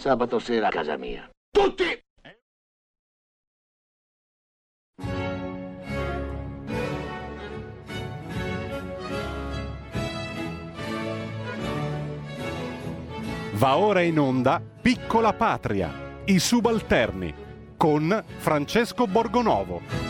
[0.00, 1.28] Sabato sera a casa mia.
[1.50, 1.84] Tutti!
[13.52, 15.92] Va ora in onda Piccola Patria,
[16.24, 17.34] i subalterni,
[17.76, 20.09] con Francesco Borgonovo.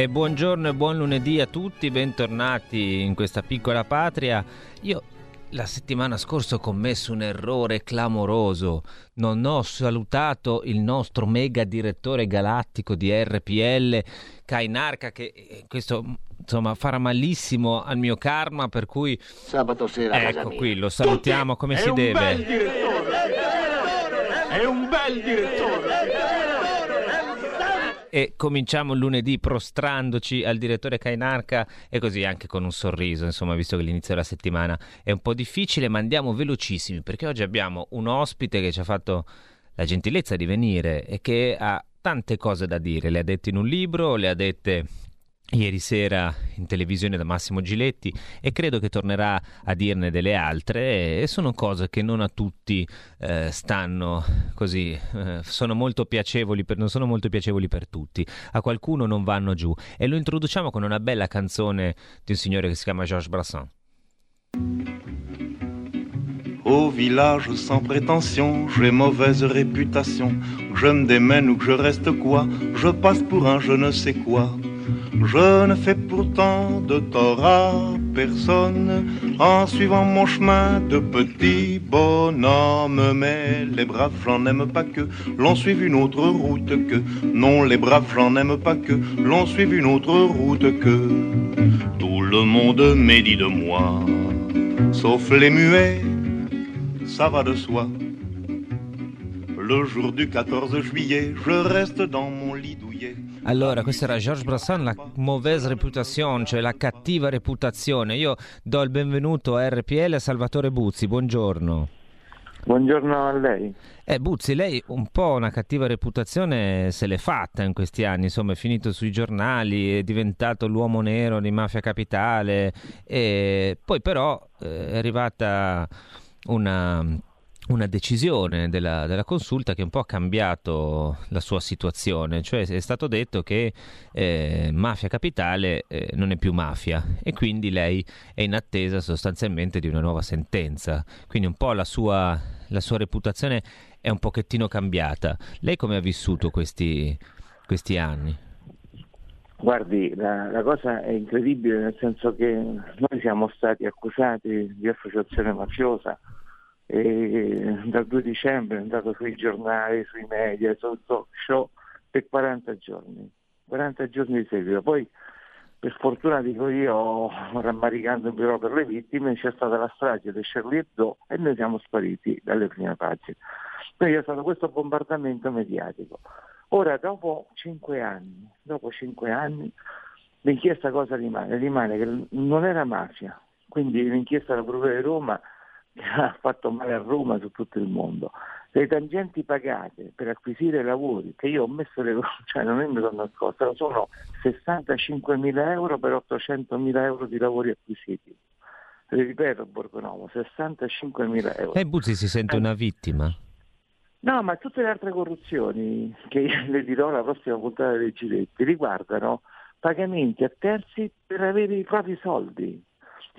[0.00, 4.42] E buongiorno e buon lunedì a tutti, bentornati in questa piccola patria.
[4.80, 5.02] Io
[5.50, 8.80] la settimana scorsa ho commesso un errore clamoroso.
[9.16, 14.02] Non ho salutato il nostro mega direttore galattico di RPL,
[14.46, 16.02] Kainarka, che eh, questo
[16.38, 21.74] insomma farà malissimo al mio karma, per cui sabato sera ecco qui lo salutiamo come
[21.74, 22.18] È si un deve.
[22.18, 23.34] bel direttore.
[24.48, 26.19] È un bel direttore.
[28.10, 33.76] E cominciamo lunedì prostrandoci al direttore Kainarka e così anche con un sorriso, insomma, visto
[33.76, 38.08] che l'inizio della settimana è un po' difficile, ma andiamo velocissimi perché oggi abbiamo un
[38.08, 39.24] ospite che ci ha fatto
[39.74, 43.56] la gentilezza di venire e che ha tante cose da dire, le ha dette in
[43.56, 44.84] un libro, le ha dette
[45.52, 51.20] ieri sera in televisione da Massimo Giletti e credo che tornerà a dirne delle altre
[51.20, 52.86] e sono cose che non a tutti
[53.18, 58.60] eh, stanno così eh, sono molto piacevoli per, non sono molto piacevoli per tutti a
[58.60, 62.74] qualcuno non vanno giù e lo introduciamo con una bella canzone di un signore che
[62.74, 63.68] si chiama Georges Brassens
[66.62, 70.34] Au village sans prétention, j'ai mauvaise réputation.
[70.74, 74.14] Je me démène ou que je reste quoi, je passe pour un je ne sais
[74.14, 74.52] quoi.
[75.24, 77.72] Je ne fais pourtant de tort à
[78.14, 79.06] personne
[79.38, 83.12] en suivant mon chemin de petit bonhomme.
[83.14, 87.02] Mais les braves, j'en aime pas que l'on suive une autre route que.
[87.34, 91.08] Non, les braves, j'en aime pas que l'on suive une autre route que.
[91.98, 94.04] Tout le monde médit de moi,
[94.92, 96.00] sauf les muets,
[97.06, 97.88] ça va de soi.
[99.58, 103.14] Le jour du 14 juillet, je reste dans mon lit douillet.
[103.44, 108.16] Allora, questo era Georges Brassens, la mauvaise réputation, cioè la cattiva reputazione.
[108.16, 111.88] Io do il benvenuto a RPL a Salvatore Buzzi, buongiorno.
[112.64, 113.74] Buongiorno a lei.
[114.04, 118.52] Eh, Buzzi, lei un po' una cattiva reputazione se l'è fatta in questi anni, insomma
[118.52, 122.72] è finito sui giornali, è diventato l'uomo nero di Mafia Capitale
[123.04, 125.88] e poi però eh, è arrivata
[126.48, 127.02] una,
[127.70, 132.80] una decisione della, della consulta che un po' ha cambiato la sua situazione, cioè è
[132.80, 133.72] stato detto che
[134.12, 138.04] eh, Mafia Capitale eh, non è più mafia e quindi lei
[138.34, 142.38] è in attesa sostanzialmente di una nuova sentenza, quindi un po' la sua,
[142.68, 143.62] la sua reputazione
[144.00, 145.36] è un pochettino cambiata.
[145.60, 147.16] Lei come ha vissuto questi,
[147.66, 148.36] questi anni?
[149.58, 155.52] Guardi, la, la cosa è incredibile nel senso che noi siamo stati accusati di associazione
[155.52, 156.18] mafiosa
[156.92, 161.70] e dal 2 dicembre è andato sui giornali, sui media, sul talk show
[162.10, 163.30] per 40 giorni,
[163.68, 164.82] 40 giorni di seguito.
[164.82, 165.08] Poi
[165.78, 170.80] per fortuna dico io, rammaricandomi però per le vittime, c'è stata la strage di Charlie
[170.80, 173.36] Hebdo e noi siamo spariti dalle prime pagine.
[173.96, 176.18] Quindi c'è stato questo bombardamento mediatico.
[176.70, 179.72] Ora, dopo cinque anni, dopo cinque anni,
[180.40, 181.56] l'inchiesta cosa rimane?
[181.56, 185.40] Rimane che non era mafia, quindi l'inchiesta della Procura di Roma
[185.96, 188.30] ha fatto male a Roma su tutto il mondo.
[188.72, 193.22] Le tangenti pagate per acquisire lavori, che io ho messo le cioè non mi sono
[193.24, 194.08] nascosto, sono
[194.42, 198.36] 65 mila euro per 800 mila euro di lavori acquisiti.
[199.12, 201.74] Le ripeto, Borgonovo, 65 mila euro.
[201.74, 203.34] E Buzzi si sente una vittima?
[204.20, 209.40] No, ma tutte le altre corruzioni che le dirò alla prossima puntata dei Giletti riguardano
[209.80, 212.84] pagamenti a terzi per avere i propri soldi.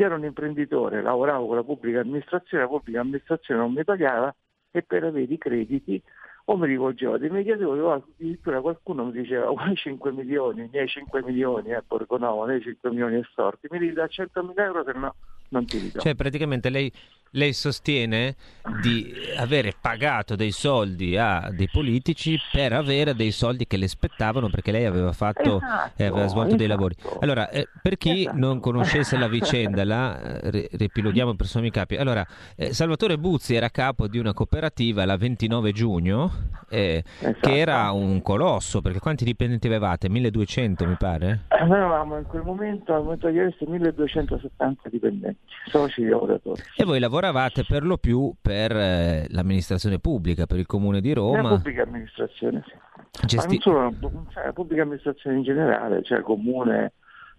[0.01, 4.33] Io ero un imprenditore, lavoravo con la pubblica amministrazione, la pubblica amministrazione non mi pagava
[4.71, 6.01] e per avere i crediti
[6.45, 10.87] o mi rivolgevo dei mediatori o addirittura qualcuno mi diceva vuoi 5 milioni, i miei
[10.87, 15.15] 5 milioni, eh, Borgonovo, nei 5 milioni estorti, mi ridà 100 mila euro se no
[15.49, 15.99] non ti ridò.
[15.99, 16.91] Cioè praticamente lei,
[17.31, 18.35] lei sostiene
[18.81, 24.49] di avere pagato dei soldi a dei politici per avere dei soldi che le spettavano
[24.49, 26.95] perché lei aveva fatto Esatto, eh, aveva svolto dei lavori.
[26.97, 27.19] esatto.
[27.19, 28.37] Allora, eh, per chi Esatto.
[28.37, 31.95] non conoscesse la vicenda, la eh, ri- riepiloghiamo per sommi capi.
[31.95, 32.25] Allora,
[32.55, 36.31] eh, Salvatore Buzzi era capo di una cooperativa la 29 giugno
[36.69, 37.39] eh, Esatto.
[37.47, 40.09] che era un colosso, perché quanti dipendenti avevate?
[40.09, 41.45] 1200 mi pare?
[41.65, 45.39] Noi avevamo in quel momento, al momento di adesso, 1270 dipendenti,
[45.69, 46.61] soci e lavoratori.
[46.75, 51.13] E voi lavoravate lavoravate per lo più per eh, l'amministrazione pubblica, per il comune di
[51.13, 51.41] Roma.
[51.43, 53.25] La pubblica amministrazione, sì.
[53.27, 56.93] Gesti- Ma non solo, cioè, la pubblica amministrazione in generale, cioè comune,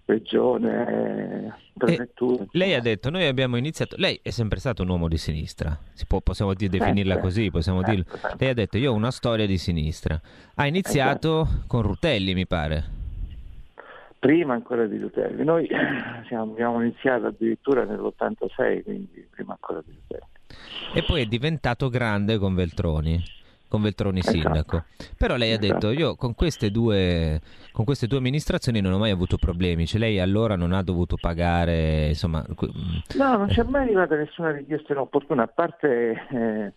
[0.04, 2.44] regione, prefettura.
[2.52, 6.06] Lei ha detto, noi abbiamo iniziato, lei è sempre stato un uomo di sinistra, si
[6.06, 7.28] può, possiamo dire, definirla Sempre.
[7.30, 8.18] così, possiamo Sempre, dirlo.
[8.18, 8.36] sempre.
[8.38, 10.20] Lei ha detto, io ho una storia di sinistra.
[10.54, 13.00] Ha iniziato con Rutelli, mi pare.
[14.22, 15.42] Prima ancora di Rutelli.
[15.42, 15.66] Noi
[16.28, 20.30] siamo- abbiamo iniziato addirittura nell'86, quindi prima ancora di Rutelli.
[20.94, 23.20] E poi è diventato grande con Veltroni,
[23.66, 24.38] con Veltroni Esatto.
[24.38, 24.84] sindaco.
[25.18, 25.90] Però lei ha detto, Esatto.
[25.90, 27.40] io con queste due,
[27.72, 31.16] con queste due amministrazioni non ho mai avuto problemi, cioè lei allora non ha dovuto
[31.20, 32.46] pagare, insomma...
[32.48, 36.72] mm, No, non c'è mai arrivata nessuna richiesta inopportuna, a parte, eh,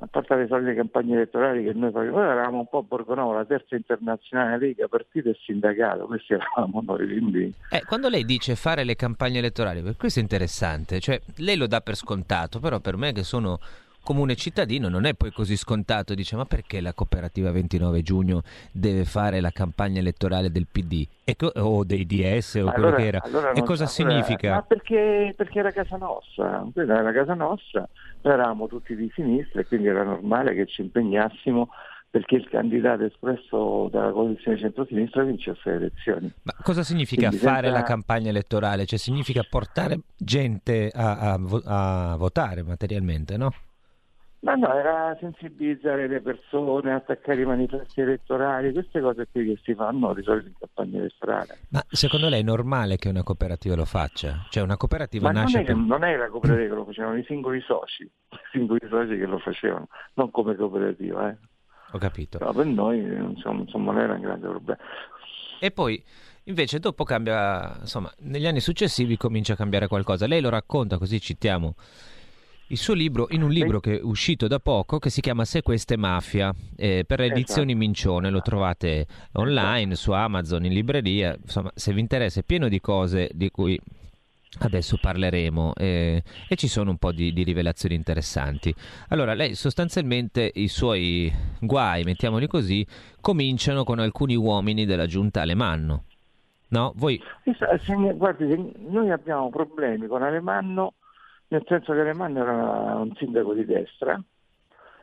[0.00, 2.22] a parte le solite campagne elettorali che noi facevamo.
[2.22, 7.52] Eravamo un po' Borgonovo, la terza internazionale Lega, partito e sindacato, questi eravamo noi, quindi...
[7.70, 11.80] Eh, quando lei dice fare le campagne elettorali, questo è interessante, cioè lei lo dà
[11.80, 13.58] per scontato, però per me che sono
[14.02, 19.04] comune cittadino non è poi così scontato, dice ma perché la cooperativa 29 giugno deve
[19.04, 21.06] fare la campagna elettorale del PD
[21.36, 23.20] co- o dei DS o Ma quello allora- che era?
[23.24, 24.54] allora e cosa allora- significa?
[24.54, 27.88] Ma perché, perché era casa nostra, quella era casa nostra,
[28.20, 31.68] eravamo tutti di sinistra e quindi era normale che ci impegnassimo
[32.10, 36.30] perché il candidato espresso dalla coalizione centro-sinistra vincesse le elezioni.
[36.42, 38.84] Ma cosa significa Quindi fare senza- la campagna elettorale?
[38.84, 41.40] Cioè significa portare gente a, a
[42.12, 43.50] a votare materialmente, no?
[44.42, 49.72] Ma no, era sensibilizzare le persone, attaccare i manifesti elettorali, queste cose qui che si
[49.72, 51.60] fanno di solito in campagna elettorale.
[51.68, 54.44] Ma secondo lei è normale che una cooperativa lo faccia?
[54.50, 55.76] Cioè una cooperativa Ma non nasce per...
[55.76, 59.38] non è la cooperativa che lo facevano, i singoli soci, i singoli soci che lo
[59.38, 61.30] facevano, non come cooperativa.
[61.30, 61.36] Eh.
[61.92, 62.38] Ho capito.
[62.38, 64.80] Però per noi insomma, insomma, non era un grande problema.
[65.60, 66.02] E poi
[66.44, 70.26] invece dopo cambia, insomma, negli anni successivi comincia a cambiare qualcosa.
[70.26, 71.76] Lei lo racconta, così citiamo
[72.72, 75.60] il suo libro in un libro che è uscito da poco che si chiama Se
[75.60, 77.40] queste mafia eh, per le Esatto.
[77.40, 82.68] edizioni Mincione, lo trovate online su Amazon, in libreria, insomma, se vi interessa è pieno
[82.68, 83.78] di cose di cui
[84.60, 88.74] adesso parleremo eh, e ci sono un po' di, di rivelazioni interessanti.
[89.08, 91.30] Allora, lei sostanzialmente i suoi
[91.60, 92.86] guai, mettiamoli così,
[93.20, 96.04] cominciano con alcuni uomini della giunta Alemanno.
[96.68, 96.92] No?
[96.96, 97.20] Voi
[98.14, 100.94] guardi, noi abbiamo problemi con Alemanno,
[101.52, 104.18] nel senso che Alemanno era un sindaco di destra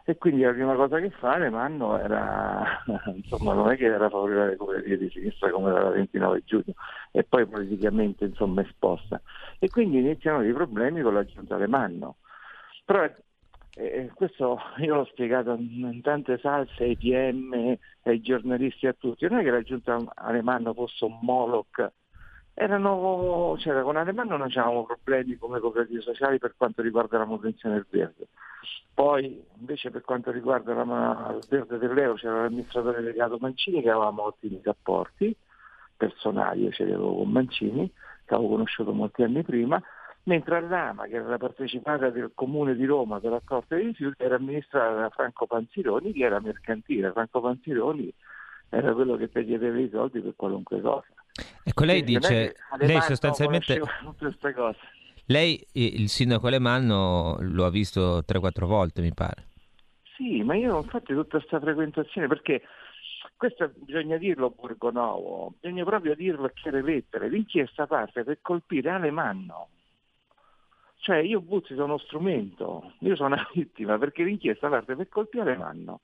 [0.04, 4.48] e quindi la prima cosa che fa Alemanno era, insomma, non è che era favorevole
[4.48, 6.74] alle cooperative di sinistra come era la 29 giugno
[7.12, 9.22] e poi politicamente insomma esposta.
[9.60, 12.16] E quindi iniziano dei problemi con la giunta Alemanno.
[12.84, 13.08] Però
[13.76, 19.28] eh, questo io l'ho spiegato in tante salse ai PM, ai giornalisti, a tutti.
[19.30, 21.92] Non è che la giunta Alemanno fosse un Moloch
[22.54, 27.76] erano, cioè, con Alemanno non avevamo problemi come cooperative sociali per quanto riguarda la manutenzione
[27.76, 28.28] del verde.
[28.94, 34.24] Poi invece per quanto riguarda la, il verde dell'Euro c'era l'amministratore delegato Mancini che avevamo
[34.24, 35.36] ottimi rapporti
[35.96, 37.92] personali, io ce li avevo con Mancini,
[38.26, 39.82] che avevo conosciuto molti anni prima,
[40.24, 44.36] mentre all'AMA, che era la partecipata del comune di Roma per raccolta dei rifiuti, era
[44.36, 47.12] amministrata da Franco Panzironi, che era mercantile.
[47.12, 48.14] Franco Panzironi
[48.70, 51.08] era quello che chiedeva i soldi per qualunque cosa.
[51.64, 53.82] Ecco, lei Quindi dice, lei sostanzialmente,
[55.26, 59.48] lei il sindaco Alemanno lo ha visto 3-4 volte, mi pare.
[60.16, 62.64] Sì, ma io infatti tutta questa frequentazione, perché
[63.38, 68.90] questo bisogna dirlo a Borgonovo, bisogna proprio dirlo a chiare lettere, l'inchiesta parte per colpire
[68.90, 69.70] Alemanno.
[70.98, 75.44] Cioè io Buzzi sono uno strumento, io sono una vittima perché l'inchiesta parte per colpire
[75.44, 76.02] Alemanno.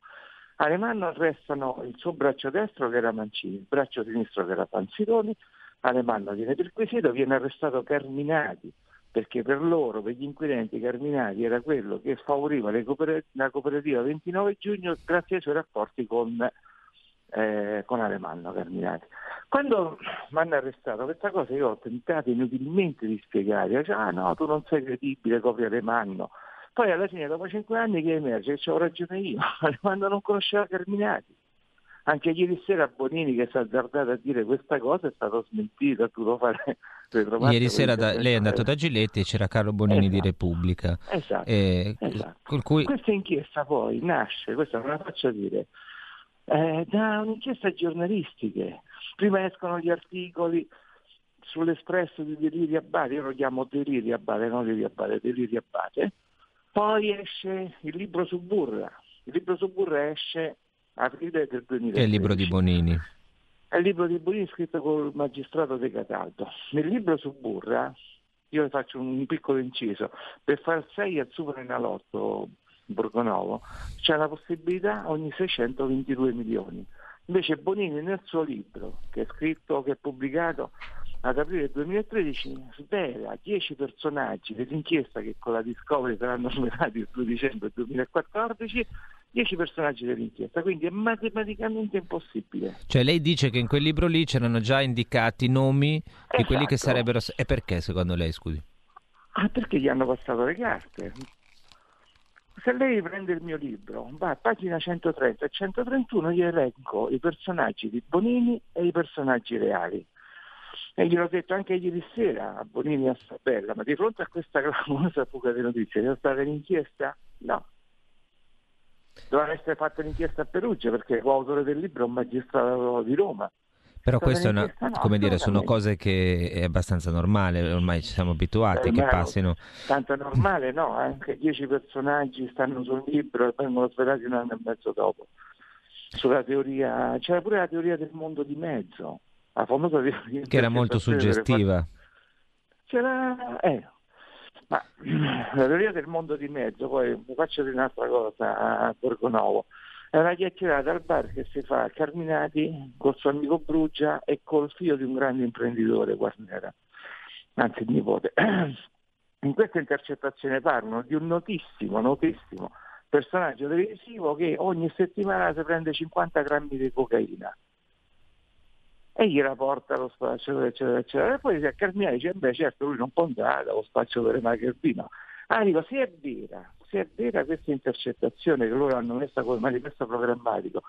[0.58, 5.36] Alemanno arrestano il suo braccio destro che era Mancini, il braccio sinistro che era Panzironi,
[5.82, 8.72] Alemanno viene perquisito, viene arrestato Carminati,
[9.12, 14.56] perché per loro, per gli inquirenti, Carminati era quello che favoriva cooper- la cooperativa 29
[14.60, 16.50] giugno grazie ai suoi rapporti con,
[17.32, 19.06] eh, con Alemanno Carminati.
[19.50, 19.98] Quando
[20.30, 24.46] mi hanno arrestato questa cosa io ho tentato inutilmente di spiegare, cioè, ah no, tu
[24.46, 26.32] non sei credibile, copia Alemanno.
[26.76, 28.58] Poi alla fine, dopo cinque anni, che emerge?
[28.58, 31.34] Che ho ragione io, Alemanno non conosceva Carminati.
[32.04, 36.04] Anche ieri sera Bonini che si è azzardato a dire questa cosa è stato smentito,
[36.04, 36.78] ha dovuto fare
[37.50, 40.26] Ieri sera da- lei è andato da Giletti e c'era Carlo Bonini di Esatto.
[40.26, 40.98] Repubblica.
[41.12, 41.50] Esatto.
[41.50, 42.40] eh, esatto.
[42.44, 45.68] col cui Questa inchiesta poi nasce, questa non la faccio dire,
[46.44, 48.82] eh, da un'inchiesta giornalistiche.
[49.16, 50.68] Prima escono gli articoli
[51.40, 56.12] sull'espresso di Deliri Abate, io lo chiamo Deliri Abate, non Deliri Abate, Deliri Abate.
[56.76, 58.92] Poi esce il libro su Burra,
[59.24, 60.58] il libro su Burra esce
[60.96, 61.98] a aprile del 2013.
[61.98, 63.00] è il libro di Bonini.
[63.70, 66.50] È il libro di Bonini scritto col magistrato De Cataldo.
[66.72, 67.94] Nel libro su Burra
[68.50, 70.12] io faccio un piccolo inciso,
[70.44, 72.50] per far 6 al Super Enalotto
[72.84, 73.62] Borgonovo
[74.02, 76.86] c'è la possibilità ogni 622 milioni.
[77.28, 80.72] Invece Bonini nel suo libro, che è scritto, che è pubblicato
[81.26, 87.26] ad aprile 2013, svela 10 personaggi dell'inchiesta che con la Discovery saranno svelati il 2
[87.26, 88.88] dicembre 2014
[89.32, 92.78] 10 personaggi dell'inchiesta, quindi è matematicamente impossibile.
[92.86, 96.38] Cioè lei dice che in quel libro lì c'erano già indicati nomi esatto.
[96.38, 96.92] di quelli che Esatto.
[96.92, 97.20] sarebbero...
[97.36, 98.62] E perché secondo lei, scusi?
[99.34, 101.12] Ah, perché gli hanno passato le carte.
[102.64, 107.20] Se lei prende il mio libro, va a pagina 130 e 131, io elenco i
[107.20, 110.06] personaggi di Bonini e i personaggi reali.
[110.98, 114.28] E gliel'ho detto anche ieri sera a Bonini e a Sabella, ma di fronte a
[114.28, 117.16] questa clamorosa fuga di notizie, c'è stata l'inchiesta?
[117.40, 117.66] No.
[119.30, 123.52] Doveva essere fatta l'inchiesta a Perugia perché l'autore del libro è un magistrato di Roma.
[124.02, 124.88] Però Stata questo è una, l'inchiesta?
[124.88, 129.04] No, come dire, sono cose che è abbastanza normale, ormai ci siamo abituati Eh, che
[129.04, 129.56] passino.
[129.88, 130.94] Tanto normale, no?
[130.96, 135.28] Anche dieci personaggi stanno sul libro e vengono svelati un anno e mezzo dopo.
[136.08, 139.20] Sulla teoria, c'era pure la teoria del mondo di mezzo,
[139.56, 140.02] la famosa
[140.48, 141.86] Che era molto suggestiva.
[142.86, 143.84] C'era, eh,
[144.68, 144.82] ma
[145.54, 149.66] la teoria del mondo di mezzo, poi faccio dire un'altra cosa a Borgonovo,
[150.12, 154.42] è una chiacchierata al bar che si fa a Carminati col suo amico Brugia e
[154.44, 156.74] col figlio di un grande imprenditore, Guarnera,
[157.56, 158.34] anzi il nipote.
[159.46, 162.72] In questa intercettazione parlano di un notissimo, notissimo
[163.08, 167.56] personaggio televisivo che ogni settimana si prende 50 grammi di cocaina
[169.18, 171.36] e gliela porta allo spacciatore, eccetera, eccetera.
[171.36, 175.10] E poi si a Carminati dice, beh certo lui non può andare dallo spacciatore Macherbino.
[175.48, 179.60] Ah, dico, se è vera, se è vera questa intercettazione che loro hanno messa come
[179.60, 180.82] manifesto programmatico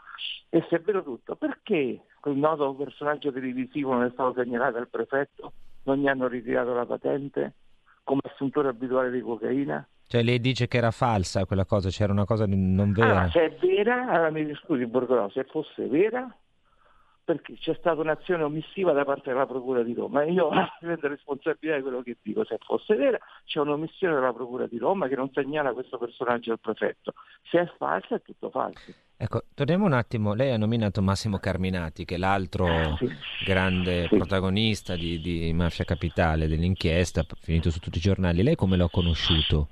[0.49, 4.89] e se è vero tutto, perché quel noto personaggio televisivo non è stato segnalato al
[4.89, 5.53] prefetto?
[5.85, 7.55] Non gli hanno ritirato la patente
[8.03, 9.87] come assuntore abituale di cocaina?
[10.09, 13.07] Cioè lei dice che era falsa quella cosa, c'era una cosa non vera.
[13.07, 16.33] Allora, se è vera, allora mi scusi Borgonovo, se fosse vera,
[17.27, 20.23] perché c'è stata un'azione omissiva da parte della Procura di Roma.
[20.23, 22.45] E io prendo responsabilità di quello che dico.
[22.45, 26.61] Se fosse vera, c'è un'omissione della Procura di Roma che non segnala questo personaggio al
[26.61, 27.15] prefetto.
[27.51, 28.93] Se è falsa, è tutto falso.
[29.17, 33.09] Ecco, torniamo un attimo, lei ha nominato Massimo Carminati, che è l'altro Sì.
[33.45, 34.17] grande Sì.
[34.17, 38.43] protagonista di, di Mafia Capitale, dell'inchiesta, finito su tutti i giornali.
[38.45, 39.69] Lei come l'ha conosciuto?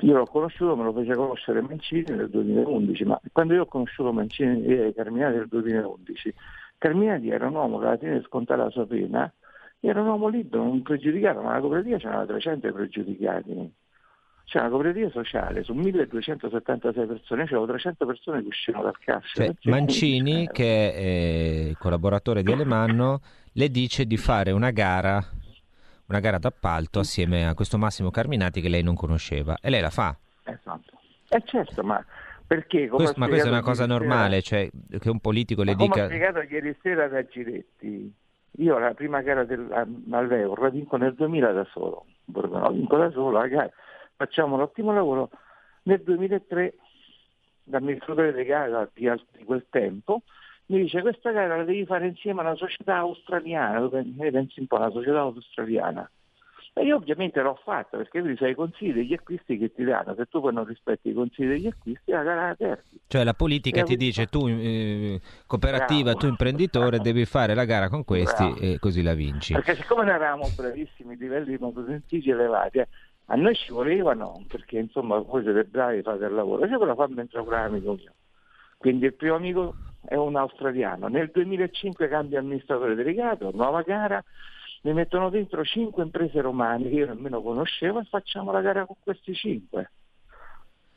[0.00, 4.12] Io l'ho conosciuto, me lo fece conoscere Mancini nel 2011, ma quando io ho conosciuto
[4.12, 6.34] Mancini e Carminati nel 2011,
[6.78, 9.32] Carminati era un uomo che alla fine di scontare la sua pena,
[9.80, 13.72] era un uomo libero, un pregiudicato, ma la cooperativa c'erano 300 pregiudicati.
[14.44, 19.54] C'è una cooperativa sociale su 1276 persone, c'erano 300 persone che uscivano dal carcere.
[19.58, 23.20] Cioè, Mancini, che è eh, collaboratore di Alemanno,
[23.52, 25.24] le dice di fare una gara,
[26.10, 29.90] una gara d'appalto assieme a questo Massimo Carminati che lei non conosceva e lei la
[29.90, 30.16] fa.
[30.44, 30.98] Esatto.
[31.28, 32.04] Eh certo, ma
[32.46, 32.88] perché?
[32.88, 35.72] Come Questo- ma questa è una cosa ieri sera- normale, cioè che un politico le
[35.72, 36.06] Ma come ho dica...
[36.06, 38.12] spiegato ieri sera da Giretti,
[38.58, 39.70] io la prima gara del,
[40.10, 43.70] all'Euro la vinco nel 2000 da solo, Borgonovo, vinco da solo la gara,
[44.16, 45.30] facciamo un ottimo lavoro.
[45.84, 46.74] Nel 2003
[47.64, 50.22] l'amministratore legale di, di quel tempo
[50.70, 54.60] mi dice questa gara la devi fare insieme a una società australiana, dove eh, pensi
[54.60, 56.08] un po' una società australiana.
[56.72, 60.14] E io ovviamente l'ho fatta perché tu sai i consigli degli acquisti che ti danno,
[60.14, 63.00] se tu poi non rispetti i consigli degli acquisti la gara la perdi.
[63.08, 66.18] Cioè la politica E ti dice tu eh, cooperativa, Bravo.
[66.18, 68.60] tu imprenditore devi fare la gara con questi Bravo.
[68.60, 69.52] e così la vinci.
[69.52, 72.88] Perché siccome noi eravamo bravissimi, livelli motosensici elevati, eh,
[73.26, 77.08] a noi ci volevano, perché insomma voi siete bravi, fate il lavoro, io quello fa
[77.08, 78.12] mentre un amico mio.
[78.80, 79.74] Quindi il primo amico
[80.06, 81.08] è un australiano.
[81.08, 84.24] Nel 2005 cambia amministratore delegato, nuova gara,
[84.84, 88.96] mi mettono dentro cinque imprese romane che io nemmeno conoscevo e facciamo la gara con
[89.02, 89.90] questi cinque.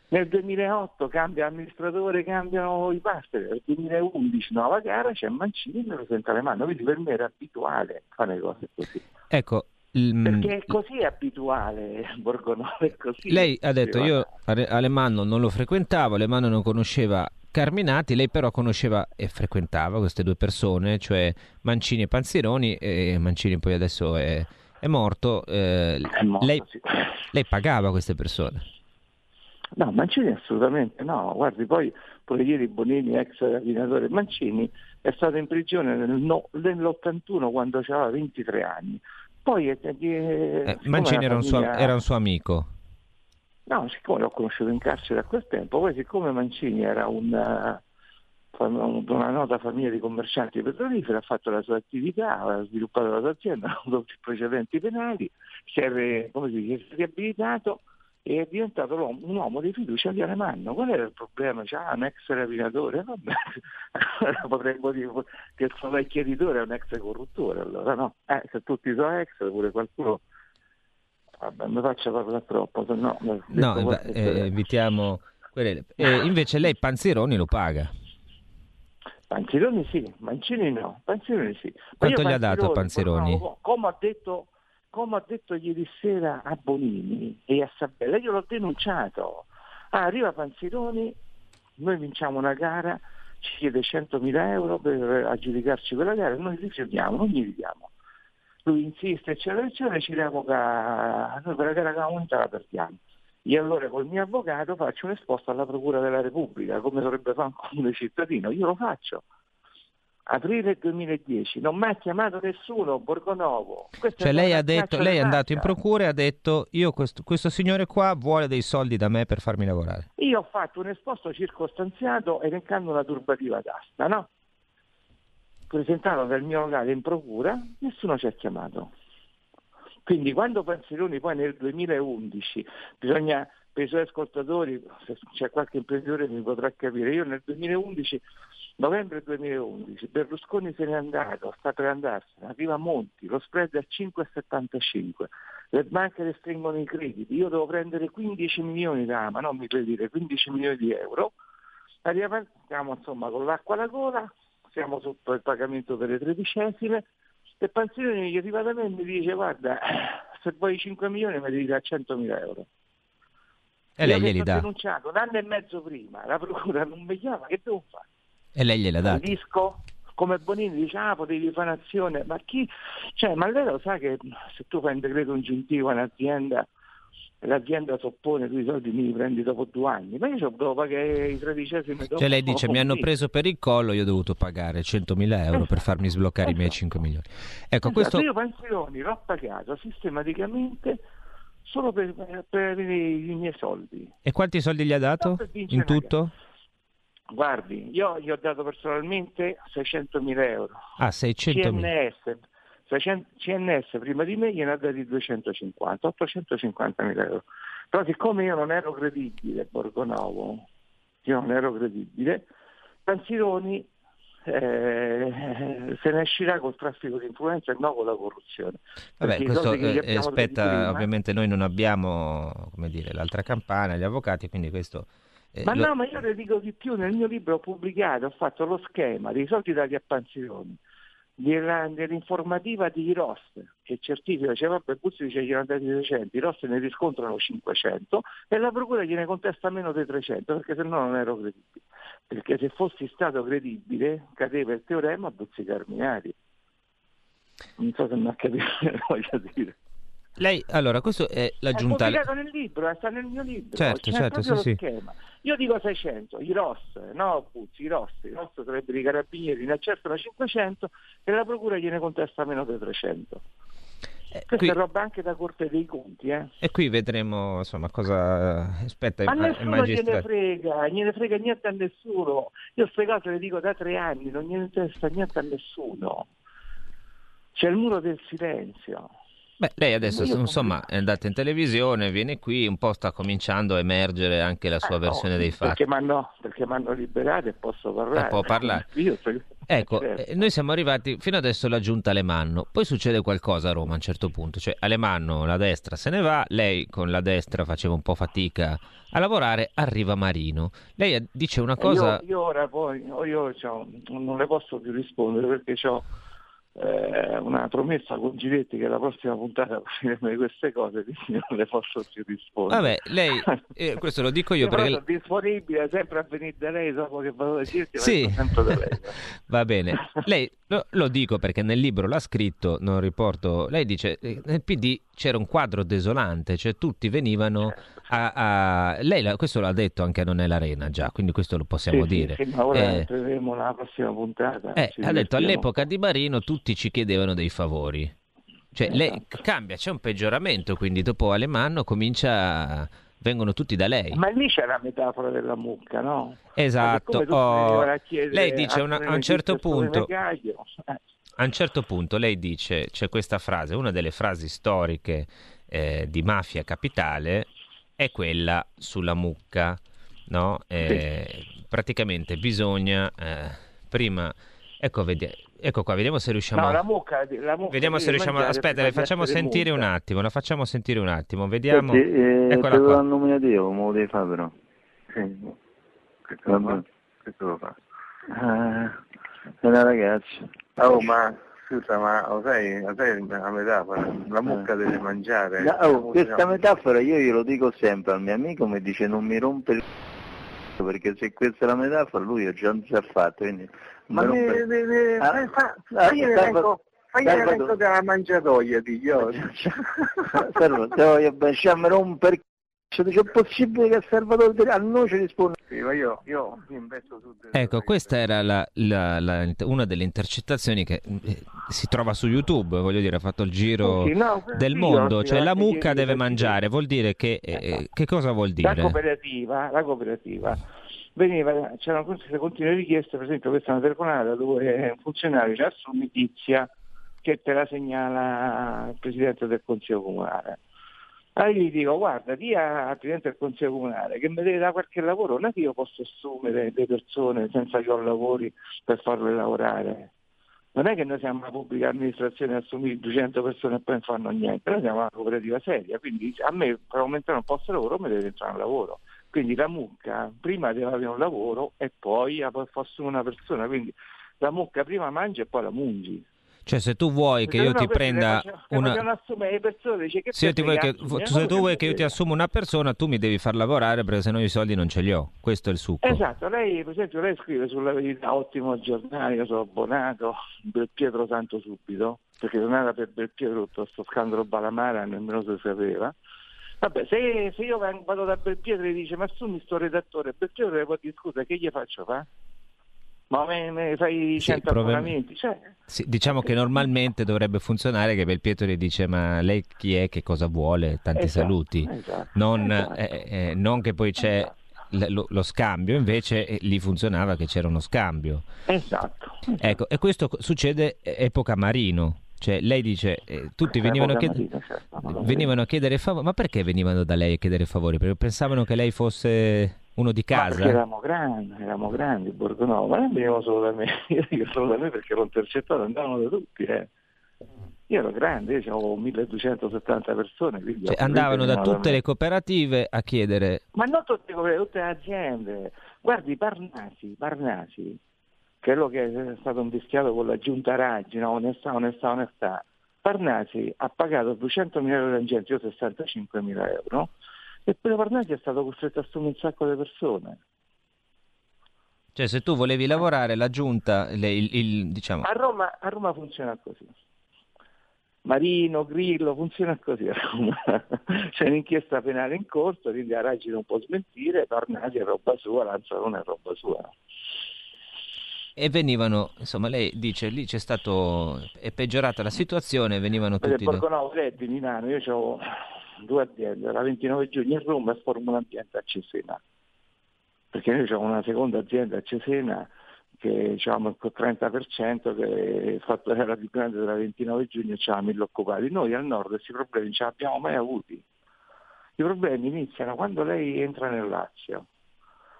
[0.08, 5.96] Nel 2008 cambia amministratore, cambiano i partner, nel 2011 nuova gara, c'è Mancini e me
[5.98, 9.02] lo senta le mani, quindi per me era abituale fare cose così.
[9.28, 13.30] Ecco, Perché è così abituale Borgonovo, è così.
[13.30, 19.10] lei ha detto io Alemanno non lo frequentavo, Alemanno non conosceva Carminati, lei però conosceva
[19.16, 21.32] e frequentava queste due persone, cioè
[21.62, 24.44] Mancini e Panzeroni, e Mancini poi adesso è,
[24.80, 26.80] è morto, eh, È morto, lei, sì.
[27.30, 28.60] lei pagava queste persone.
[29.76, 31.32] No, Mancini assolutamente no.
[31.36, 31.94] Guardi, poi
[32.24, 34.68] pure ieri Bonini, ex rapinatore Mancini,
[35.02, 39.00] è stato in prigione nel no- nell'81 quando aveva 23 anni.
[39.44, 42.66] Poi eh, Mancini era un, suo, era un suo amico.
[43.66, 47.82] No, siccome l'ho conosciuto in carcere a quel tempo, poi siccome Mancini era un, eh,
[48.60, 53.30] una nota famiglia di commercianti petroliferi, ha fatto la sua attività, ha sviluppato la sua
[53.32, 55.30] azienda, ha avuto precedenti penali,
[55.66, 57.82] si è, come si dice, si è riabilitato
[58.26, 60.74] e è diventato un uomo di fiducia di Alemanno.
[60.74, 61.62] Qual era il problema?
[61.66, 63.04] C'ha un ex rapinatore?
[63.04, 63.34] Vabbè,
[64.20, 65.12] allora potremmo dire
[65.56, 68.16] che il suo vecchio editore è un ex corruttore, allora no?
[68.26, 70.22] Eh, se tutti sono ex, pure qualcuno...
[71.44, 73.18] Vabbè, mi faccio parlare troppo, se no...
[73.48, 75.20] No, eh, evitiamo...
[75.56, 75.84] Eh,
[76.24, 77.90] invece lei Panzeroni lo paga.
[79.28, 81.74] Panzeroni sì, Mancini no, Panzeroni sì.
[81.98, 83.40] Quanto gli ha dato Panzeroni?
[83.62, 84.48] Come ha detto
[84.94, 89.46] come ho detto ieri sera a Bonini e a Sabella, io l'ho denunciato.
[89.90, 91.12] Ah, arriva Panzironi,
[91.78, 93.00] noi vinciamo una gara,
[93.40, 97.90] ci chiede 100.000 euro per aggiudicarci quella gara, noi rifiutiamo, non gli diamo.
[98.64, 102.98] Lui insiste, eccetera, eccetera, ci revoca, noi quella gara che abbiamo vinta la perdiamo.
[103.44, 107.48] Io allora col mio avvocato faccio un esposto alla Procura della Repubblica, come dovrebbe fare
[107.48, 109.24] un comune cittadino, io lo faccio
[110.24, 113.90] aprile 2010, non mi ha chiamato nessuno, Borgonovo.
[114.00, 117.24] Questa cioè lei ha detto, lei è andato in procura e ha detto io questo,
[117.24, 120.12] questo, signore qua vuole dei soldi da me per farmi lavorare.
[120.16, 124.30] Io ho fatto un esposto circostanziato elencando una turbativa d'asta, no?
[125.74, 128.92] Presentato dal mio locale in procura, nessuno ci ha chiamato.
[130.04, 132.64] Quindi quando Panzeroni poi nel 2011,
[133.00, 138.22] bisogna per i suoi ascoltatori, se c'è qualche imprenditore mi potrà capire, io nel 2011
[138.76, 143.86] Novembre 2011, Berlusconi se n'è andato, sta per andarsene, arriva Monti, lo spread è a
[143.90, 145.26] 5,75,
[145.70, 150.08] le banche restringono i crediti, io devo prendere 15 milioni da ma non mi credere,
[150.08, 151.32] 15 milioni di euro,
[152.04, 152.46] arriviamo
[152.96, 154.32] insomma con l'acqua alla gola,
[154.74, 157.06] siamo sotto il pagamento delle tredicesime
[157.64, 159.80] e Panzini gli arriva da me e mi dice guarda,
[160.42, 162.66] se vuoi 5 milioni mi devi dare 100 mila euro.
[163.96, 164.56] E lei glieli dà?
[164.56, 168.08] Denunciato un anno e mezzo prima, la procura non mi chiama, che devo fare?
[168.52, 169.18] E lei gliela dà?
[169.18, 169.84] disco
[170.16, 172.70] come Bonini dice ah potevi fare un'azione ma chi
[173.16, 174.20] cioè ma lei lo sa che
[174.56, 176.68] se tu fai un decreto ingiuntivo a un'azienda
[177.46, 181.32] l'azienda soppone tu i soldi mi li prendi dopo due anni ma io devo pagare
[181.32, 184.36] i tredicesimi dopo cioè lei dice mi hanno preso per il collo io ho dovuto
[184.36, 186.56] pagare 100.000 euro per farmi sbloccare esatto.
[186.56, 187.26] i miei 5 milioni
[187.70, 187.92] ecco esatto.
[187.92, 191.00] questo io pensioni l'ho pagato sistematicamente
[191.62, 196.30] solo per, per, i miei soldi e quanti soldi gli ha dato in tutto?
[197.34, 200.74] Guardi, io gli ho dato personalmente 600.000 euro.
[200.98, 201.62] Ah, 600.000?
[201.62, 202.48] CNS, 600,
[202.88, 207.44] CNS prima di me gliene ha dati 250, 850.000 euro.
[207.90, 210.68] Però siccome io non ero credibile, Borgonovo,
[211.24, 212.46] io non ero credibile,
[213.04, 213.86] Panzironi
[214.46, 218.78] eh, se ne uscirà col traffico di influenza e non con la corruzione.
[219.18, 224.70] Vabbè, questo eh, aspetta, ovviamente noi non abbiamo come dire, l'altra campana, gli avvocati, quindi
[224.70, 225.08] questo
[225.56, 225.86] eh, ma lo...
[225.86, 228.82] no, ma io le dico di più, nel mio libro ho pubblicato, ho fatto lo
[228.88, 230.76] schema dei soldi dati a Panzironi,
[231.36, 233.42] della, dell'informativa di Ross
[233.82, 238.22] che certifica, cioè vabbè Buzzi dice che hanno dati 300, i Ross ne riscontrano 500
[238.48, 241.82] e la procura gliene contesta meno dei 300 perché se no non ero credibile.
[242.26, 246.34] Perché se fossi stato credibile cadeva il teorema Buzzi Carminati.
[247.78, 249.78] Non so se mi ha capito che voglio dire.
[250.38, 252.08] Lei, allora, questo è la giunta...
[252.08, 253.78] È pubblicato nel libro, sta nel mio libro.
[253.78, 254.74] Certo, C'è certo, sì, sì.
[254.76, 255.14] Schema.
[255.42, 259.74] Io dico 600, i ROS, no Buzzi, i ROS, i ROS sarebbero i carabinieri, ne
[259.74, 260.90] accertano 500
[261.26, 263.42] e la procura gliene contesta meno di 300.
[264.36, 264.70] Eh, Questa qui...
[264.70, 266.30] è roba anche da Corte dei Conti.
[266.30, 266.48] Eh.
[266.60, 271.72] E qui vedremo insomma cosa aspetta Ma il nessuno gliene frega, gliene frega niente a
[271.72, 272.52] nessuno.
[272.76, 276.28] Io queste cose le dico da tre anni, non gliene interessa niente a nessuno.
[277.52, 279.10] C'è il muro del silenzio.
[279.56, 283.80] Beh, lei adesso insomma è andata in televisione, viene qui, un po' sta cominciando a
[283.80, 285.86] emergere anche la sua eh, versione no, dei fatti.
[285.86, 288.28] Perché mi hanno liberato e posso parlare.
[288.28, 288.88] Eh, può parlare.
[288.96, 289.18] Io,
[289.66, 290.32] ecco, certo.
[290.32, 293.96] eh, noi siamo arrivati fino adesso alla giunta Alemanno, poi succede qualcosa a Roma a
[293.96, 297.94] un certo punto, cioè Alemanno, la destra se ne va, lei con la destra faceva
[297.94, 298.78] un po' fatica
[299.16, 300.72] a lavorare, arriva Marino.
[300.96, 302.20] Lei dice una cosa...
[302.24, 303.54] Io, io ora poi, io,
[304.08, 306.04] non le posso più rispondere perché ho
[306.76, 311.60] eh, una promessa con Giletti che la prossima puntata parleremo di queste cose, quindi non
[311.60, 312.82] le posso più rispondere.
[312.82, 313.44] Vabbè, lei,
[313.76, 314.90] eh, questo lo dico io, perché...
[314.90, 318.28] Sono disponibile sempre a venire da lei dopo che vado a dirti, sì.
[318.30, 318.90] sempre da lei.
[319.48, 324.18] Va bene, lei lo, lo, dico perché nel libro l'ha scritto, non riporto, lei dice
[324.20, 328.14] eh, nel PD c'era un quadro desolante, cioè tutti venivano certo.
[328.16, 329.02] a, a...
[329.02, 332.08] Lei la, questo l'ha detto anche Non è l'Arena già, quindi questo lo possiamo sì,
[332.08, 332.36] dire.
[332.36, 334.74] Sì, ma ora eh, nella prossima puntata.
[334.74, 338.10] Eh, ha detto all'epoca di Marino tutti ci chiedevano dei favori.
[338.72, 338.98] Cioè, esatto.
[338.98, 344.14] lei cambia, c'è un peggioramento, quindi dopo Alemanno comincia vengono tutti da lei.
[344.16, 346.38] Ma lì c'è la metafora della mucca, no?
[346.56, 347.24] Esatto.
[347.30, 347.86] Oh,
[348.32, 350.56] lei dice a una- a un certo punto, eh,
[351.36, 355.28] a un certo punto lei dice, c'è questa frase, una delle frasi storiche
[355.68, 357.48] eh, di Mafia Capitale
[357.96, 359.78] è quella sulla mucca,
[360.28, 360.60] no?
[360.68, 363.50] Eh, Praticamente bisogna eh,
[363.90, 364.32] prima,
[364.80, 365.32] ecco, vedi-
[365.64, 366.72] ecco qua, vediamo se riusciamo No, a...
[366.72, 368.38] la mucca, la mucca Vediamo se riusciamo.
[368.38, 369.92] mangiare Aspetta, di facciamo sentire un mucca.
[369.94, 370.22] attimo.
[370.22, 371.48] La facciamo sentire un attimo.
[371.48, 371.94] Vediamo.
[371.94, 372.94] Senti, eh, Eccola te lo qua.
[372.96, 374.52] danno nominativo, me lo devi fare però.
[375.14, 375.38] Sì.
[376.28, 377.76] Che te lo fa?
[378.28, 378.90] Eh,
[379.60, 380.26] è una ragazza.
[380.76, 381.36] Oh, ma
[381.68, 384.08] scusa, ma lo sai, lo sai la metafora?
[384.30, 385.64] La mucca deve mangiare.
[385.64, 386.52] No, oh, questa Diciamo.
[386.52, 390.84] metafora io glielo dico sempre al mio amico, mi dice non mi rompe il c***o,
[390.84, 393.68] perché se questa è la metafora lui ha già già fatto, quindi
[394.08, 399.32] Ma ne, ne, ne, Ah, fai- ah, l'elenco Salva- l'elenco della mangiatoia, diglielo.
[400.58, 405.56] Servo, te voglio bene, cioè, è possibile che il Salvatore Di- a noi ci risponde
[405.68, 407.34] Sì, ma io, io mi investo su...
[407.52, 412.80] Ecco, questa era la- la- la- una delle intercettazioni che eh, si trova su YouTube.
[412.80, 415.18] Voglio dire, ha fatto il giro Sì, no, del sì, mondo.
[415.18, 416.68] io- Cioè, la io- mucca io- deve io- mangiare.
[416.68, 417.40] Vuol dire che.
[417.42, 418.82] eh, che cosa vuol La dire?
[418.82, 420.58] cooperativa, la cooperativa
[421.14, 425.62] veniva, c'erano queste continue richieste, per esempio questa è una telefonata dove un funzionario ci
[425.62, 426.12] assumi
[427.22, 430.60] che te la segnala il Presidente del Consiglio Comunale.
[431.34, 435.02] Allora gli dico, guarda, di al Presidente del Consiglio Comunale che mi deve dare qualche
[435.02, 439.34] lavoro, non è che io posso assumere delle persone senza che ho lavori per farle
[439.34, 440.12] lavorare.
[440.74, 444.02] Non è che noi siamo una pubblica amministrazione e assumi 200 persone e poi non
[444.02, 447.78] fanno niente, noi siamo una cooperativa seria, quindi a me per aumentare un posto di
[447.78, 449.00] lavoro mi deve entrare un lavoro.
[449.34, 453.92] Quindi la mucca prima deve avere un lavoro e poi posso una persona, quindi
[454.38, 456.24] la mucca prima mangia e poi la mungi.
[456.64, 458.94] Cioè, se tu vuoi che Se io ti prenda una.
[458.94, 459.60] persone,
[460.30, 460.94] Se, vuoi che,
[461.48, 464.40] tu vuoi che io ti assuma una persona, tu mi devi far lavorare perché sennò
[464.40, 465.32] i soldi non ce li ho.
[465.42, 466.08] Questo è il succo.
[466.08, 471.60] Esatto, lei per esempio lei scrive sulla verità ottimo giornale, io sono abbonato, Belpietro Santo
[471.60, 476.14] subito, perché non era per Belpietro tutto questo scandalo Balamara, nemmeno si sapeva.
[476.84, 480.84] Vabbè, se, se io vado da Belpietro e dice ma assumi sto redattore, Belpietro le
[480.84, 482.26] può dire scusa che gli faccio fa?
[483.28, 485.34] Ma me, me fai Sì, 100 probabil- abbonamenti?
[485.34, 490.10] Cioè, Sì, diciamo che normalmente dovrebbe funzionare che Belpietro gli dice ma lei chi è,
[490.10, 491.88] che cosa vuole, tanti Esatto, saluti.
[491.90, 493.00] esatto, Non, esatto.
[493.00, 495.06] eh, eh, non che poi c'è Esatto.
[495.08, 498.44] lo, lo scambio, invece eh, lì funzionava che c'era uno scambio.
[498.66, 499.32] esatto.
[499.58, 502.23] Ecco, e questo succede eh, epoca Marino.
[502.44, 506.26] Cioè, lei dice, eh, tutti venivano chied- Marino, certo, no, no, venivano a chiedere favori,
[506.26, 507.98] ma perché venivano da lei a chiedere favori?
[507.98, 510.68] Perché pensavano che lei fosse uno di Ma perché casa?
[510.68, 514.78] eravamo grandi, eravamo grandi, Borgonovo, ma non venivano solo da me, io dico solo da
[514.78, 516.90] me perché ero intercettato, andavano da tutti, eh.
[517.88, 521.96] Io ero grande, io avevo 1270 persone, Cioè, andavano da tutte me.
[521.96, 525.72] le cooperative a chiedere Ma non tutte, le- tutte le aziende.
[526.02, 527.98] Guardi, Parnasi, Parnasi,
[528.64, 531.32] quello che è stato investigato con la giunta Raggi, no?
[531.32, 532.66] onestà, onestà, onestà.
[533.02, 537.10] Parnasi ha pagato 200.000 euro in gente, io 65.000 euro,
[537.66, 540.38] e poi Parnasi è stato costretto a assumere un sacco di persone.
[542.14, 546.14] Cioè, se tu volevi lavorare, la giunta, le- il, il- diciamo, A Roma, a Roma
[546.14, 546.88] funziona così.
[548.22, 550.56] Marino, Grillo, funziona così a Roma.
[551.32, 555.66] C'è un'inchiesta penale in corso, quindi la Raggi non può smentire, Parnasi è roba sua,
[555.66, 556.90] Lanzarone è roba sua.
[558.54, 563.66] E venivano, insomma, lei dice, lì c'è stato, è peggiorata la situazione, venivano Per tutti...
[564.14, 565.40] lei è di Milano, io ho
[566.06, 569.42] due aziende, la 29 giugno in Roma e Formula Ambiente a Cesena.
[570.50, 572.70] Perché noi abbiamo una seconda azienda a Cesena
[573.18, 578.22] che diciamo il 30% che fatto- era più grande della 29 giugno e c'ha mille
[578.22, 578.70] occupati.
[578.70, 580.94] Noi al nord questi problemi non ce li abbiamo mai avuti.
[581.96, 584.66] I problemi iniziano quando lei entra nel Lazio.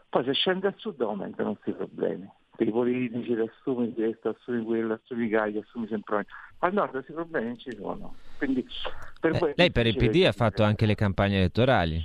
[0.10, 2.28] Poi se scende al sud aumentano questi problemi.
[2.56, 6.26] I politici, ti assumi questo, assumi quello, assumi Gaia, assumi sempre.
[6.60, 8.16] Al nord questi problemi non ci sono.
[8.38, 8.66] Quindi,
[9.20, 12.02] per Eh, lei per il PD ha fatto anche le campagne elettorali.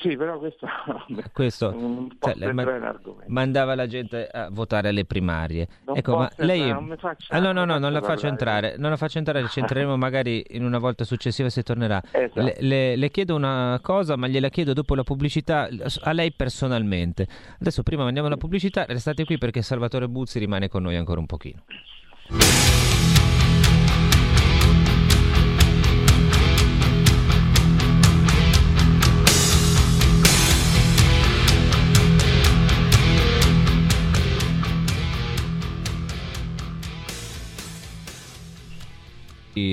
[0.00, 0.66] Sì, però questo,
[1.32, 3.24] Questo, non cioè, lei ma- entrare in argomento.
[3.32, 5.66] mandava la gente a votare alle primarie.
[5.86, 6.70] Non ecco, ma lei...
[6.70, 9.58] non faccia- Ah, no, no, no, non la faccio entrare, non la faccio entrare, ci
[9.58, 12.00] entreremo magari in una volta successiva se tornerà.
[12.12, 12.40] Esatto.
[12.40, 15.68] Le, le- le chiedo una cosa, ma gliela chiedo dopo la pubblicità
[16.02, 17.26] a lei personalmente.
[17.60, 21.26] Adesso prima mandiamo la pubblicità, restate qui perché Salvatore Buzzi rimane con noi ancora un
[21.26, 21.62] pochino.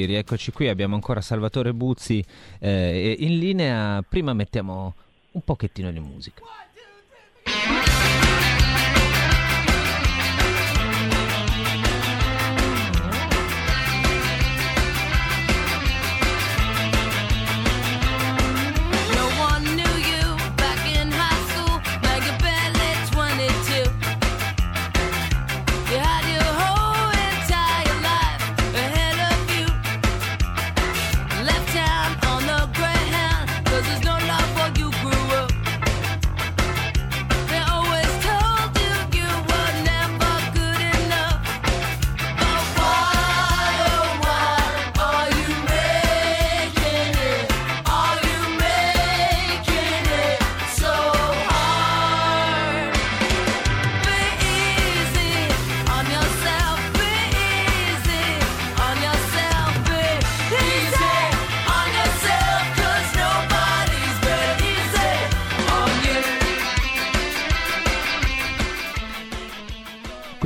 [0.06, 2.24] Rieccoci qui, abbiamo ancora Salvatore Buzzi
[2.60, 4.04] eh, in linea.
[4.08, 4.93] Prima mettiamo
[5.32, 6.41] un pochettino di musica.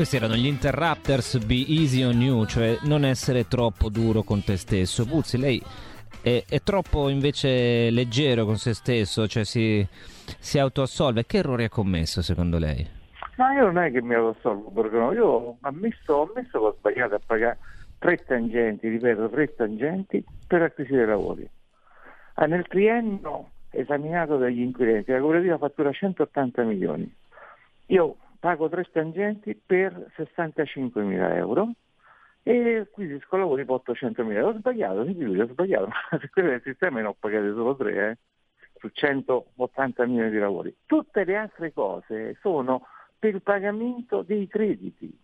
[0.10, 4.58] Questi erano gli Interrupters Be Easy on You, cioè non essere troppo duro con te
[4.58, 5.06] stesso.
[5.06, 5.62] Buzzi, lei
[6.24, 9.88] è, è troppo invece leggero con se stesso, cioè si,
[10.40, 11.28] si autoassolve.
[11.28, 12.84] Che errore ha commesso secondo lei?
[13.36, 16.76] Ma io non è che mi autoassolvo, Borgono, io ho ammesso, ho ammesso che ho
[16.80, 17.60] sbagliato a pagare
[18.00, 21.48] tre tangenti, ripeto, tre tangenti per acquisire lavori.
[22.34, 27.16] Ah, nel triennio esaminato dagli inquirenti, la cooperativa fattura 180 milioni.
[27.92, 31.74] Io pago tre tangenti per 65 mila euro
[32.44, 34.52] e acquisisco lavori per 800 mila euro.
[34.52, 38.10] Ho sbagliato, sì, ho sbagliato, ma se quello del sistema ne ho pagati solo tre,
[38.10, 38.18] eh,
[38.80, 40.76] su 180 milioni di lavori.
[40.86, 45.16] Tutte le altre cose sono per il pagamento dei crediti.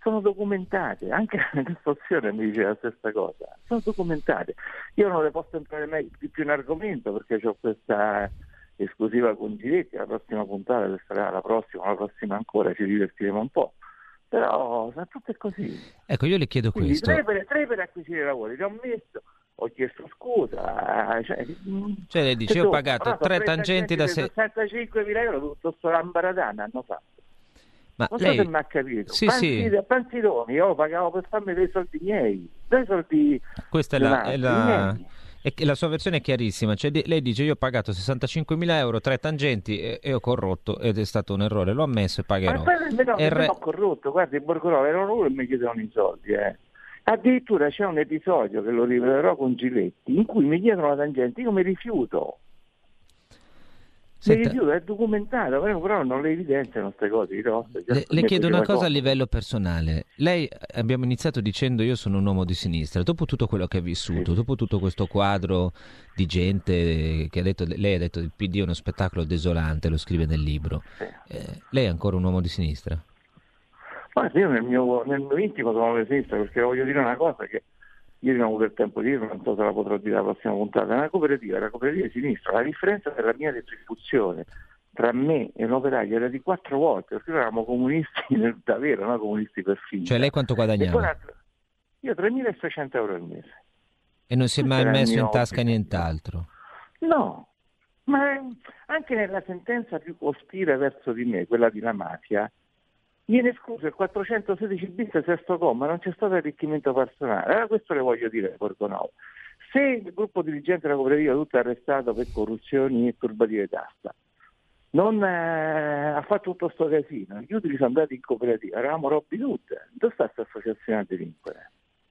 [0.00, 4.54] Sono documentate, anche la Cassazione mi dice la stessa cosa, sono documentate.
[4.94, 8.30] Io non le posso entrare mai più in argomento perché ho questa
[8.76, 13.40] esclusiva con Giletti, la prossima puntata che sarà la prossima, la prossima ancora, ci divertiremo
[13.40, 13.74] un po'.
[14.28, 15.78] Però sono tutte così.
[16.06, 17.12] Ecco, io le chiedo Quindi questo.
[17.12, 19.22] Tre per, tre per acquisire lavori, li ho messo,
[19.54, 21.22] ho chiesto scusa.
[21.22, 21.46] Cioè,
[22.08, 26.64] cioè lei dice, io ho pagato tre tangenti da 65 mila euro tutto sto lambaradana
[26.64, 27.12] hanno fatto.
[27.96, 28.36] Ma non lei...
[28.36, 29.12] so se mi ha capito.
[29.12, 29.82] Sì, Panzi, sì.
[29.86, 34.96] Panzidoni, io pagavo per farmi dei soldi miei, dei soldi Questa è la,
[35.54, 36.74] è la- sua versione è chiarissima.
[36.74, 40.96] Cioè, lei dice: Io ho pagato 65.000 euro, tre tangenti e, e ho corrotto ed
[40.98, 41.72] è stato un errore.
[41.74, 42.62] L'ho ammesso e Ma pagherò.
[42.62, 45.90] poi no, E re- ho corrotto, guarda, i Borgolò erano loro che mi chiedevano i
[45.92, 46.32] soldi.
[46.32, 46.56] Eh.
[47.04, 51.42] Addirittura c'è un episodio che lo rivelerò con Giletti in cui mi chiedono la tangente,
[51.42, 52.38] io mi rifiuto.
[54.24, 57.42] Senta, rifiuto, è documentato, però non le evidenziano queste cose.
[57.42, 60.06] cioè, le, le chiedo una cosa a livello personale.
[60.16, 63.02] Lei abbiamo iniziato dicendo io sono un uomo di sinistra.
[63.02, 64.36] Dopo tutto quello che ha vissuto, Sì.
[64.36, 65.72] dopo tutto questo quadro
[66.14, 69.90] di gente che ha detto, lei ha detto che il PD è uno spettacolo desolante,
[69.90, 70.82] lo scrive nel libro.
[70.96, 71.04] Sì.
[71.28, 72.98] Eh, lei è ancora un uomo di sinistra?
[74.12, 77.44] Guarda, io nel mio, nel mio intimo sono di sinistra perché voglio dire una cosa
[77.46, 77.62] che
[78.24, 80.22] ieri non ho avuto il tempo di dirlo, non so se la potrò dire la
[80.22, 80.94] prossima puntata.
[80.94, 84.44] Una cooperativa, la cooperativa di sinistra, la differenza della mia retribuzione
[84.94, 88.22] tra me e un operaio era di quattro volte, perché noi eravamo comunisti
[88.64, 90.06] davvero, no comunisti per finta.
[90.06, 91.16] Cioè lei quanto guadagnava?
[92.00, 93.64] io 3.600 euro al mese.
[94.26, 95.70] E non si è mai messo in tasca hobby.
[95.70, 96.46] nient'altro?
[97.00, 97.48] No,
[98.04, 98.38] ma
[98.86, 102.50] anche nella sentenza più ostile verso di me, quella di la mafia,
[103.26, 107.44] viene escluso il 416 bis sesto comma, non c'è stato arricchimento personale.
[107.44, 109.12] Allora questo le voglio dire, Borgonovo.
[109.72, 114.14] Se il gruppo dirigente della cooperativa tutto è arrestato per corruzioni e turbative d'asta,
[114.90, 119.42] non eh, ha fatto tutto sto casino, gli utili sono andati in cooperativa, eravamo Robin
[119.42, 121.70] Hood, dove sta questa associazione a delinquere?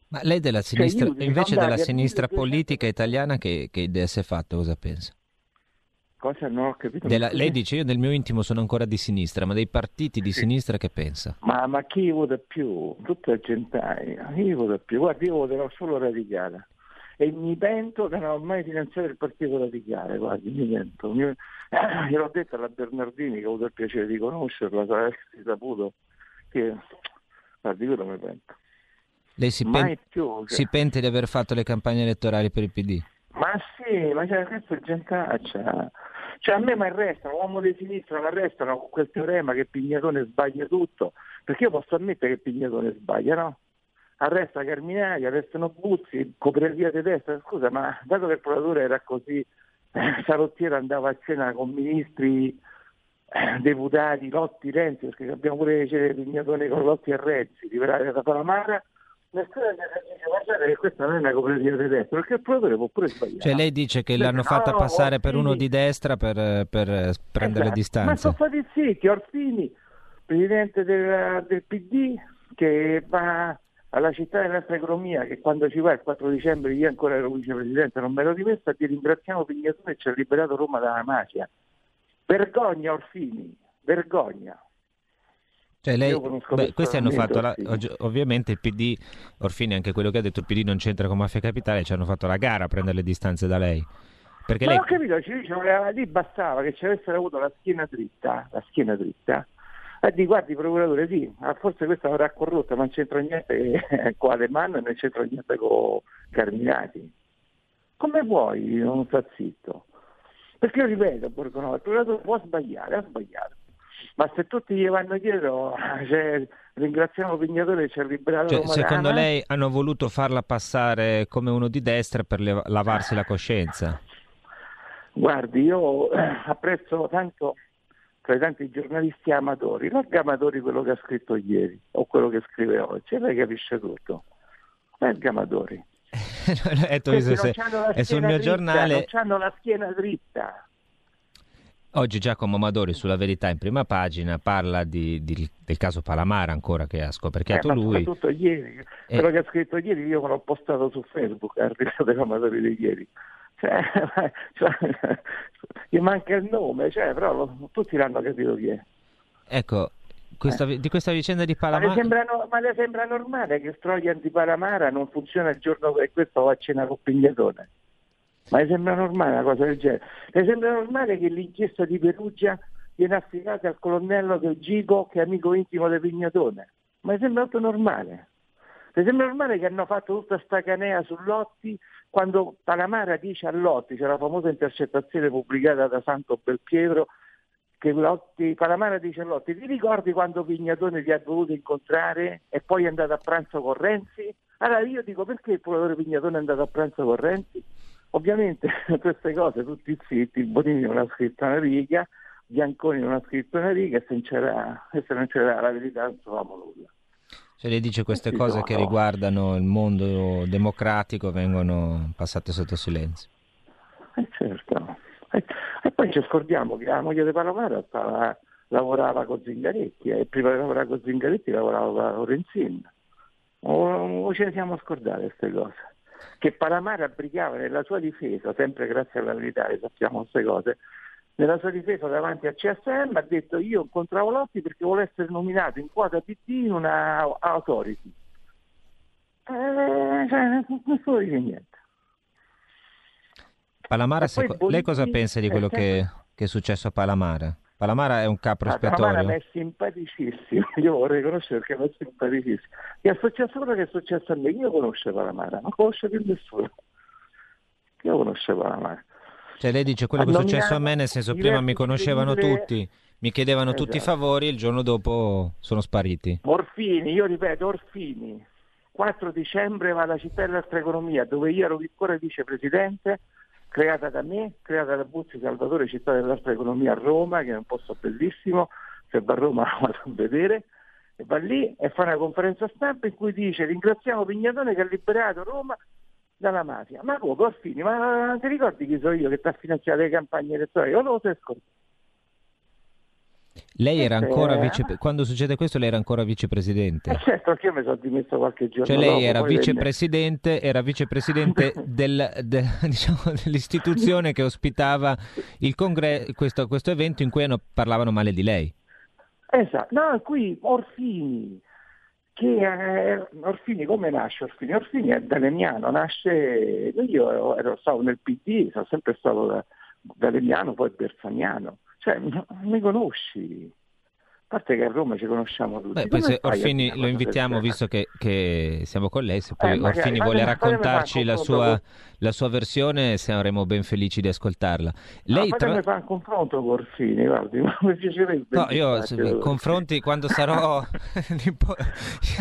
[0.09, 3.69] Ma lei della Cioè, sinistra, io mi invece della a sinistra 1200 politica italiana che,
[3.71, 4.57] che idea si è fatto?
[4.57, 5.13] Cosa pensa?
[6.23, 7.05] Cosa non ho capito?
[7.05, 10.31] Della- lei dice io nel mio intimo sono ancora di sinistra, ma dei partiti di
[10.31, 10.39] Sì.
[10.39, 11.35] sinistra che pensa?
[11.41, 12.95] Ma, ma chi vota più?
[13.03, 14.31] Tutta gentaia.
[14.33, 14.99] Chi vota più?
[14.99, 16.69] Guarda, io voterò solo radicale.
[17.17, 21.11] E mi pento che non ho mai finanziato il partito radicale, guardi, mi pento.
[21.11, 21.23] Mi...
[21.23, 21.35] Eh,
[22.09, 25.91] gliel'ho detto alla Bernardini che ho avuto il piacere di conoscerla, se avessi saputo
[26.49, 26.73] che...
[27.59, 28.55] Guardi, io non mi pento.
[29.35, 30.23] Lei si, pen- più.
[30.23, 30.47] cioè.
[30.47, 33.01] si pente di aver fatto le campagne elettorali per il PD?
[33.33, 35.91] Ma sì, ma cioè, questo è gentaccia.
[36.43, 40.25] Cioè a me mi arrestano, uomo di sinistra mi arrestano con quel teorema che Pignatone
[40.25, 41.13] sbaglia tutto,
[41.45, 43.59] perché io posso ammettere che Pignatone sbaglia, no?
[44.17, 49.39] Arresta Carminati, arrestano Buzzi, cooperativa di destra, scusa, ma dato che il procuratore era così,
[49.39, 56.67] eh, Sarottiera andava a cena con ministri, eh, deputati, Lotti, Renzi, perché abbiamo pure Pignatone
[56.67, 58.83] con Lotti e Renzi, liberare da Palamara,
[59.33, 62.75] nessuno ci dice guardate che questa non è una cooperativa di destra, perché il procuratore
[62.75, 63.39] può pure sbagliare.
[63.39, 67.13] Cioè lei dice che l'hanno no, fatta passare per uno Orfini- di destra per, per
[67.31, 67.99] prendere le Esatto.
[68.05, 68.17] Ma distanze.
[68.17, 69.75] sono stati zitti, Orfini,
[70.25, 72.15] presidente del, del PD,
[72.55, 73.57] che va
[73.89, 77.29] alla città della nostra economia, che quando ci va il 4 dicembre, io ancora ero
[77.29, 81.47] vicepresidente, non me l'ho rimessa, ti ringraziamo Pignatone e ci ha liberato Roma dalla mafia.
[82.25, 84.57] Vergogna Orfini, vergogna.
[85.85, 87.53] Cioè lei, beh, questi hanno fatto, la-
[87.99, 88.95] ovviamente il PD,
[89.39, 92.05] Orfini anche quello che ha detto, il PD non c'entra con Mafia Capitale, ci hanno
[92.05, 93.85] fatto la gara a prendere le distanze da lei.
[94.47, 97.51] Perché Ma lei, ho capito, ci, ci voleva- lì bastava che ci avessero avuto la
[97.59, 99.45] schiena dritta, la schiena dritta,
[99.99, 104.77] e di guardi procuratore, sì, forse questa avrà corrotta, ma non c'entra niente con Alemanno
[104.77, 107.11] e non c'entra niente con Carminati.
[107.97, 109.87] Come vuoi non sta zitto?
[110.59, 113.55] Perché io ripeto, Borgonovo, il procuratore può sbagliare, ha sbagliato.
[114.15, 115.75] Ma se tutti gli vanno dietro,
[116.07, 121.51] cioè, ringraziamo Pignatore ci ha liberato cioè, secondo dalla lei hanno voluto farla passare come
[121.51, 123.99] uno di destra per le- lavarsi la coscienza?
[125.13, 127.55] Guardi, io eh, apprezzo tanto
[128.21, 132.41] tra i tanti giornalisti amatori, legga amatori quello che ha scritto ieri o quello che
[132.51, 134.23] scrive oggi, lei capisce tutto.
[134.99, 135.83] Legga amatori.
[136.87, 137.53] Detto, non se
[137.93, 139.07] è sul mio dritta, giornale.
[139.11, 140.67] Non hanno la schiena dritta.
[141.95, 146.87] Oggi Giacomo Amadori sulla verità in prima pagina parla di- di- del caso Palamara ancora
[146.87, 147.83] che ha scoperchiato Eh, lui.
[148.03, 149.19] soprattutto ieri, Eh.
[149.19, 152.77] quello che ha scritto ieri io me l'ho postato su Facebook, riguardo degli amatori di
[152.81, 153.07] ieri.
[153.59, 153.79] Cioè,
[154.53, 155.21] cioè,
[155.89, 158.83] gli manca il nome, cioè, però lo- tutti l'hanno capito chi è.
[159.49, 159.91] Ecco,
[160.39, 161.93] questa vi- di questa vicenda di Ma le, Palamara...
[162.01, 166.41] sembra, ma le sembra normale che Stroian di Palamara non funziona il giorno che questo
[166.41, 167.69] va a cena con Pignatone?
[168.53, 170.03] Ma le sembra normale una cosa del genere?
[170.27, 172.55] Le sembra normale che l'inchiesta di Perugia
[172.93, 176.73] viene affidata al colonnello del Gigo che è amico intimo del Pignatone?
[177.01, 178.29] Ma le sembra tutto normale?
[178.93, 181.75] Le sembra normale che hanno fatto tutta sta canea su Lotti
[182.11, 187.07] quando Palamara dice a Lotti, c'è la famosa intercettazione pubblicata da Santo Belpietro,
[187.79, 192.61] che Lotti, Palamara dice a Lotti, ti ricordi quando Pignatone ti ha voluto incontrare e
[192.61, 194.31] poi è andato a pranzo con Renzi?
[194.57, 197.63] Allora io dico perché il procuratore Pignatone è andato a pranzo con Renzi?
[198.15, 198.67] Ovviamente
[198.99, 202.07] queste cose tutti zitti, Bonini non ha scritto una riga,
[202.45, 206.03] Bianconi non ha scritto una riga e se non c'era, se non c'era la verità
[206.03, 206.87] non trovavamo nulla.
[207.55, 208.79] Se lei dice queste Sì, cose no, che no.
[208.79, 213.29] riguardano il mondo democratico vengono passate sotto silenzio.
[214.15, 214.97] Eh certo.
[215.31, 215.43] E,
[215.81, 220.51] e poi ci scordiamo che la moglie di Palamara stava- lavorava con Zingaretti e prima
[220.51, 222.81] di lavorare con Zingaretti lavorava con Lorenzin.
[223.65, 225.75] O, o ce ne siamo scordate queste cose?
[226.37, 229.33] Che Palamara brigava nella sua difesa, sempre grazie alla
[229.67, 230.77] che sappiamo queste cose,
[231.35, 235.79] nella sua difesa davanti al CSM ha detto io incontravo Lotti perché vuole essere nominato
[235.79, 238.13] in quota PD in una authority.
[239.45, 241.77] Eh, cioè, nessuno dice niente.
[243.87, 247.55] Palamara, seco- lei cosa pensa di è quello che, che è successo a Palamara?
[247.83, 249.27] Palamara è un capro Ah, Palamara espiatorio?
[249.27, 252.73] mi è simpaticissimo, io vorrei conoscere perché è simpaticissimo.
[253.01, 256.21] Che è successo quello che è successo a me, io conosco Palamara, non conosce più
[256.25, 256.71] nessuno.
[258.03, 259.03] Io conosco Palamara.
[259.57, 262.87] Cioè lei dice quello che è successo a me, nel senso prima mi conoscevano tutti,
[263.19, 264.17] mi chiedevano tutti i Esatto.
[264.17, 266.39] favori, il giorno dopo sono spariti.
[266.43, 268.45] Orfini, io ripeto, Orfini,
[268.93, 273.19] 4 dicembre va alla città dell'altra economia, dove io ero ancora vicepresidente,
[273.73, 277.63] creata da me, creata da Buzzi Salvatore, città dell'altra economia a Roma, che è un
[277.63, 278.69] posto bellissimo,
[279.09, 280.65] se va a Roma lo vado a vedere,
[281.15, 284.85] e va lì e fa una conferenza stampa in cui dice ringraziamo Pignatone che ha
[284.85, 285.75] liberato Roma
[286.37, 287.01] dalla mafia.
[287.01, 290.09] Ma come Orfini, ma non ti ricordi chi sono io che ti ha finanziato le
[290.09, 290.93] campagne elettorali?
[290.93, 291.82] O lo sei scordato?
[293.77, 294.61] Lei era ancora eh.
[294.61, 294.83] vice...
[294.97, 297.11] Quando succede questo lei era ancora vicepresidente.
[297.11, 299.59] Eh certo, anche io mi sono dimesso qualche giorno Cioè lei dopo, era poi venne-
[299.59, 305.15] vicepresidente, era vicepresidente del- de- diciamo, dell'istituzione che ospitava
[305.59, 308.73] il congre- questo, questo evento in cui hanno- parlavano male di lei.
[309.49, 311.61] Esatto, no, qui Orfini,
[312.33, 312.57] che
[313.13, 314.73] eh, Orfini come nasce Orfini?
[314.73, 319.63] Orfini è dalemiano, nasce, io ero, ero- stavo nel PD, sono sempre stato da,
[320.01, 322.19] dalemiano, poi bersaniano, cioè
[322.63, 325.93] mi conosci, a parte che a Roma ci conosciamo tutti.
[325.93, 329.81] Beh, poi se Orfini lo invitiamo, visto che, che siamo con lei, se poi Eh,
[329.81, 331.81] Orfini vuole fatemi raccontarci la sua,
[332.19, 334.91] la sua versione, saremo ben felici di ascoltarla.
[335.23, 338.45] Lei Ma tra- fatemi fare un confronto con Orfini, guardi, mi piacerebbe.
[338.49, 340.83] No, io se- confronti quando sarò
[341.45, 341.75] in, po-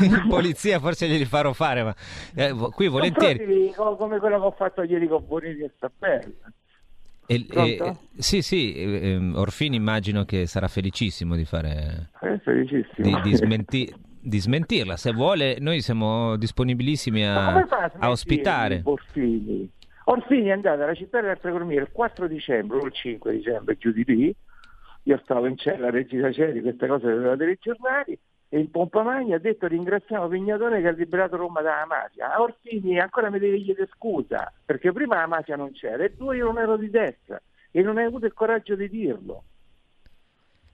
[0.03, 1.95] in polizia forse glieli farò fare, ma
[2.35, 3.39] eh, qui volentieri.
[3.39, 6.37] Confronti co- come quello che ho fatto ieri con Bonini e Stabelli.
[7.27, 13.21] E- e- sì, sì, eh, ehm, Orfini immagino che sarà felicissimo di fare Eh, felicissimo.
[13.21, 14.97] di, di smenti- di smentirla.
[14.97, 18.83] Se vuole, noi siamo disponibilissimi a, a a ospitare.
[18.85, 19.71] Orfini?
[20.05, 24.05] Orfini è andato alla città dell'Alta il 4 dicembre o il 5 dicembre, giù di
[24.05, 24.35] lì.
[25.05, 28.19] Io stavo in cella a Regina Celi, queste cose le dovevate i giornali,
[28.55, 32.35] e in pompa magna ha detto ringraziamo Pignatone che ha liberato Roma dalla mafia.
[32.35, 36.37] A Orfini ancora mi devi chiedere scusa, perché prima la mafia non c'era e due
[36.37, 37.41] io non ero di destra
[37.71, 39.45] e non hai avuto il coraggio di dirlo.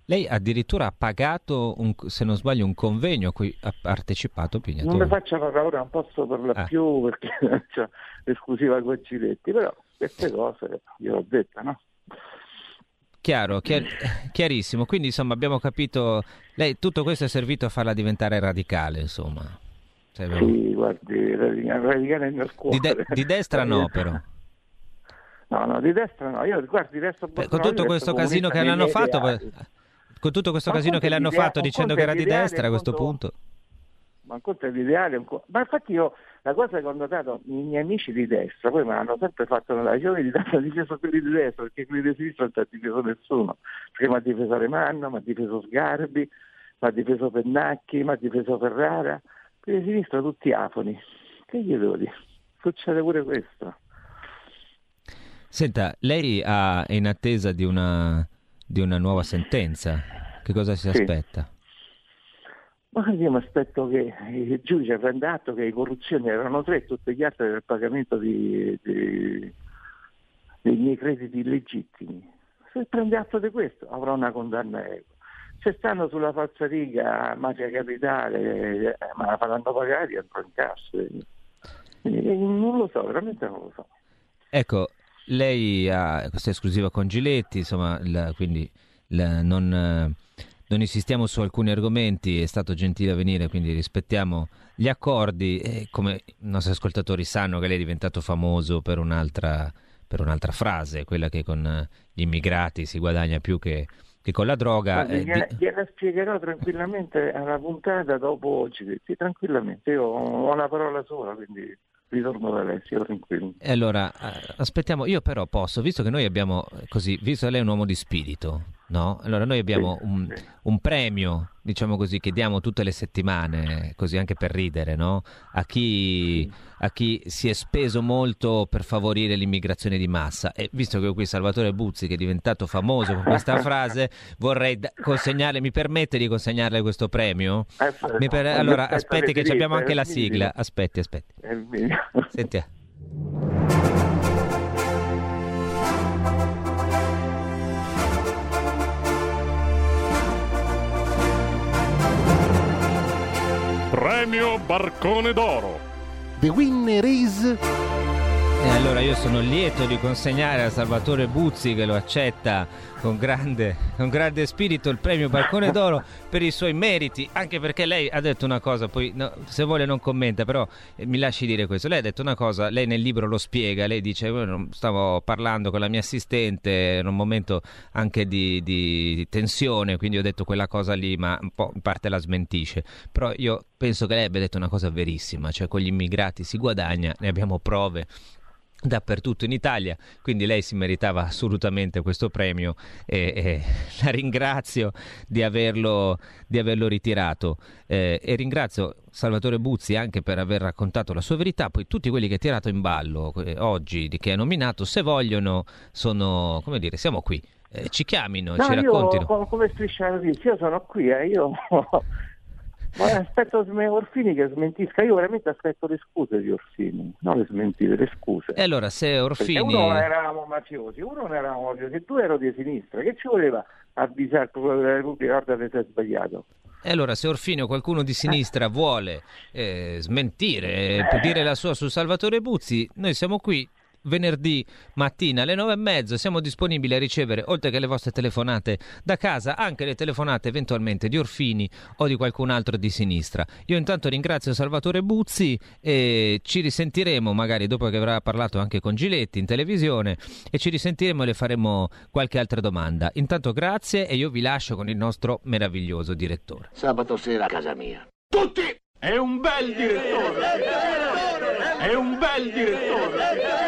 [0.06, 4.72] Lei addirittura ha pagato, un- se non sbaglio, un convegno a cui ha partecipato Non
[4.74, 5.06] mi Pignatone.
[5.06, 6.64] facciano ora, non posso parla Ah.
[6.64, 7.28] più perché
[7.72, 7.90] c'ho
[8.24, 11.78] l'esclusiva con Giletti, però queste cose gliel'ho dette, no?
[13.20, 13.86] Chiaro, chiar-
[14.32, 14.84] chiarissimo.
[14.86, 16.22] Quindi, insomma, abbiamo capito.
[16.54, 19.42] Lei tutto questo è servito a farla diventare radicale, insomma.
[20.12, 22.78] Cioè, abbiamo- Sì, guardi, radicale nel cuore.
[22.78, 24.12] di, de- di destra no, però.
[25.50, 26.44] No, no, di destra no.
[26.44, 29.50] Io, guardi, resto Beh, con no, tutto questo resto casino che l'hanno fatto, ideali.
[30.20, 32.70] con tutto questo Ma casino che l'hanno l'idea- fatto dicendo che era di destra a
[32.70, 33.38] questo conto- punto.
[34.22, 36.12] Ma un conto è l'ideale, un ma infatti io
[36.42, 39.74] la cosa che ho notato, i miei amici di destra, poi me l'hanno sempre fatto
[39.74, 42.66] nella ragione di hanno difeso quelli di destra, perché quelli di sinistra non ti ha
[42.70, 43.56] difeso nessuno,
[43.92, 48.16] perché mi ha difeso Alemanno, mi ha difeso Sgarbi, mi ha difeso Pennacchi, mi ha
[48.16, 49.20] difeso Ferrara,
[49.60, 50.98] quelli di sinistra tutti afoni.
[51.46, 52.12] Che gli devo dire?
[52.60, 53.76] Succede pure questo.
[55.48, 58.26] Senta, lei è in attesa di una,
[58.66, 59.98] di una nuova sentenza.
[60.42, 61.00] Che cosa si Sì.
[61.00, 61.48] aspetta?
[62.98, 66.86] Ma io mi aspetto che il giudice prenda atto che le corruzioni erano tre e
[66.86, 69.52] tutti gli altri del pagamento di- di-
[70.62, 72.28] dei miei crediti illegittimi.
[72.72, 75.14] Se prende atto di questo avrà una condanna equa.
[75.60, 80.96] Se stanno sulla falsariga mafia capitale, eh, ma la faranno pagare, entro in cassa.
[82.02, 83.86] Eh, non lo so, veramente non lo so.
[84.50, 84.88] Ecco,
[85.26, 88.68] lei ha questa esclusiva con Giletti, insomma, la- quindi
[89.08, 90.26] la- non, eh,
[90.68, 95.88] non insistiamo su alcuni argomenti, è stato gentile a venire, quindi rispettiamo gli accordi e
[95.90, 99.72] come i nostri ascoltatori sanno che lei è diventato famoso per un'altra,
[100.06, 103.86] per un'altra frase, quella che con gli immigrati si guadagna più che,
[104.20, 105.06] che con la droga.
[105.06, 109.90] Eh, gliela, di- gliela spiegherò tranquillamente alla puntata dopo oggi, sì, tranquillamente.
[109.92, 111.76] Io ho una parola sola, quindi
[112.08, 113.54] ritorno da lei, sia tranquillo.
[113.58, 117.52] E allora, eh, aspettiamo, io però posso, visto che noi abbiamo, eh, così, visto che
[117.52, 119.18] lei è un uomo di spirito, no?
[119.22, 120.44] Allora noi abbiamo Sì, un, sì.
[120.62, 125.22] un premio, diciamo così, che diamo tutte le settimane, così anche per ridere, no?
[125.52, 130.52] A chi, a chi si è speso molto per favorire l'immigrazione di massa.
[130.52, 134.78] E visto che ho qui Salvatore Buzzi, che è diventato famoso con questa frase, vorrei
[135.02, 137.66] consegnarle, mi permette di consegnarle questo premio?
[138.18, 140.52] Mi per- allora, aspetti che ci abbiamo anche la sigla.
[140.54, 141.34] Aspetti, aspetti.
[141.40, 141.56] è
[154.18, 155.78] Premio Barcone d'Oro.
[156.40, 157.56] The winner is...
[158.60, 162.66] E allora io sono lieto di consegnare a Salvatore Buzzi che lo accetta
[163.00, 167.86] con grande, con grande spirito il premio Balcone d'Oro per i suoi meriti, anche perché
[167.86, 170.66] lei ha detto una cosa, poi no, se vuole non commenta, però
[170.96, 173.86] eh, mi lasci dire questo, lei ha detto una cosa, lei nel libro lo spiega,
[173.86, 177.62] lei dice "Io non- stavo parlando con la mia assistente, era un momento
[177.92, 181.80] anche di, di- di tensione, quindi ho detto quella cosa lì, ma un po' in
[181.80, 185.80] parte la smentisce, però io penso che lei abbia detto una cosa verissima, cioè con
[185.80, 188.06] gli immigrati si guadagna, ne abbiamo prove
[188.80, 192.74] dappertutto in Italia, quindi lei si meritava assolutamente questo premio
[193.06, 193.62] e, e
[194.04, 194.92] la ringrazio
[195.26, 197.56] di averlo, di averlo ritirato
[197.86, 202.28] Eh, e ringrazio Salvatore Buzzi anche per aver raccontato la sua verità, poi tutti quelli
[202.28, 206.78] che ha tirato in ballo eh, oggi, di che ha nominato, se vogliono sono, come
[206.78, 209.24] dire, siamo qui, Eh, ci chiamino, No, ci io raccontino.
[209.26, 211.50] co- come striscia la notizia, io sono qui, eh, io
[212.96, 217.96] ma aspetto Orfini che smentisca, io veramente aspetto le scuse di Orfini, non le smentite,
[217.96, 218.52] le scuse.
[218.54, 219.74] E allora se Perché Orfini...
[219.74, 223.64] uno eravamo mafiosi, uno non eravamo mafiosi, e due ero di sinistra, che ci voleva
[223.94, 226.44] avvisare il Procurato della Repubblica, guarda che è sbagliato.
[226.82, 229.22] E allora, se Orfini o qualcuno di sinistra vuole
[229.52, 233.68] eh, smentire, eh, dire la sua su Salvatore Buzzi, noi siamo qui
[234.02, 236.16] venerdì mattina alle nove e mezzo.
[236.16, 241.08] Siamo disponibili a ricevere, oltre che le vostre telefonate da casa, anche le telefonate eventualmente
[241.08, 243.44] di Orfini o di qualcun altro di sinistra.
[243.66, 248.94] Io intanto ringrazio Salvatore Buzzi e ci risentiremo magari dopo che avrà parlato anche con
[248.94, 250.16] Giletti in televisione
[250.50, 253.10] e ci risentiremo e le faremo qualche altra domanda.
[253.14, 256.70] Intanto grazie e io vi lascio con il nostro meraviglioso direttore.
[256.72, 258.06] Sabato sera a casa mia.
[258.28, 258.76] Tutti!
[259.00, 260.64] È un bel direttore!
[261.78, 263.67] È un bel direttore!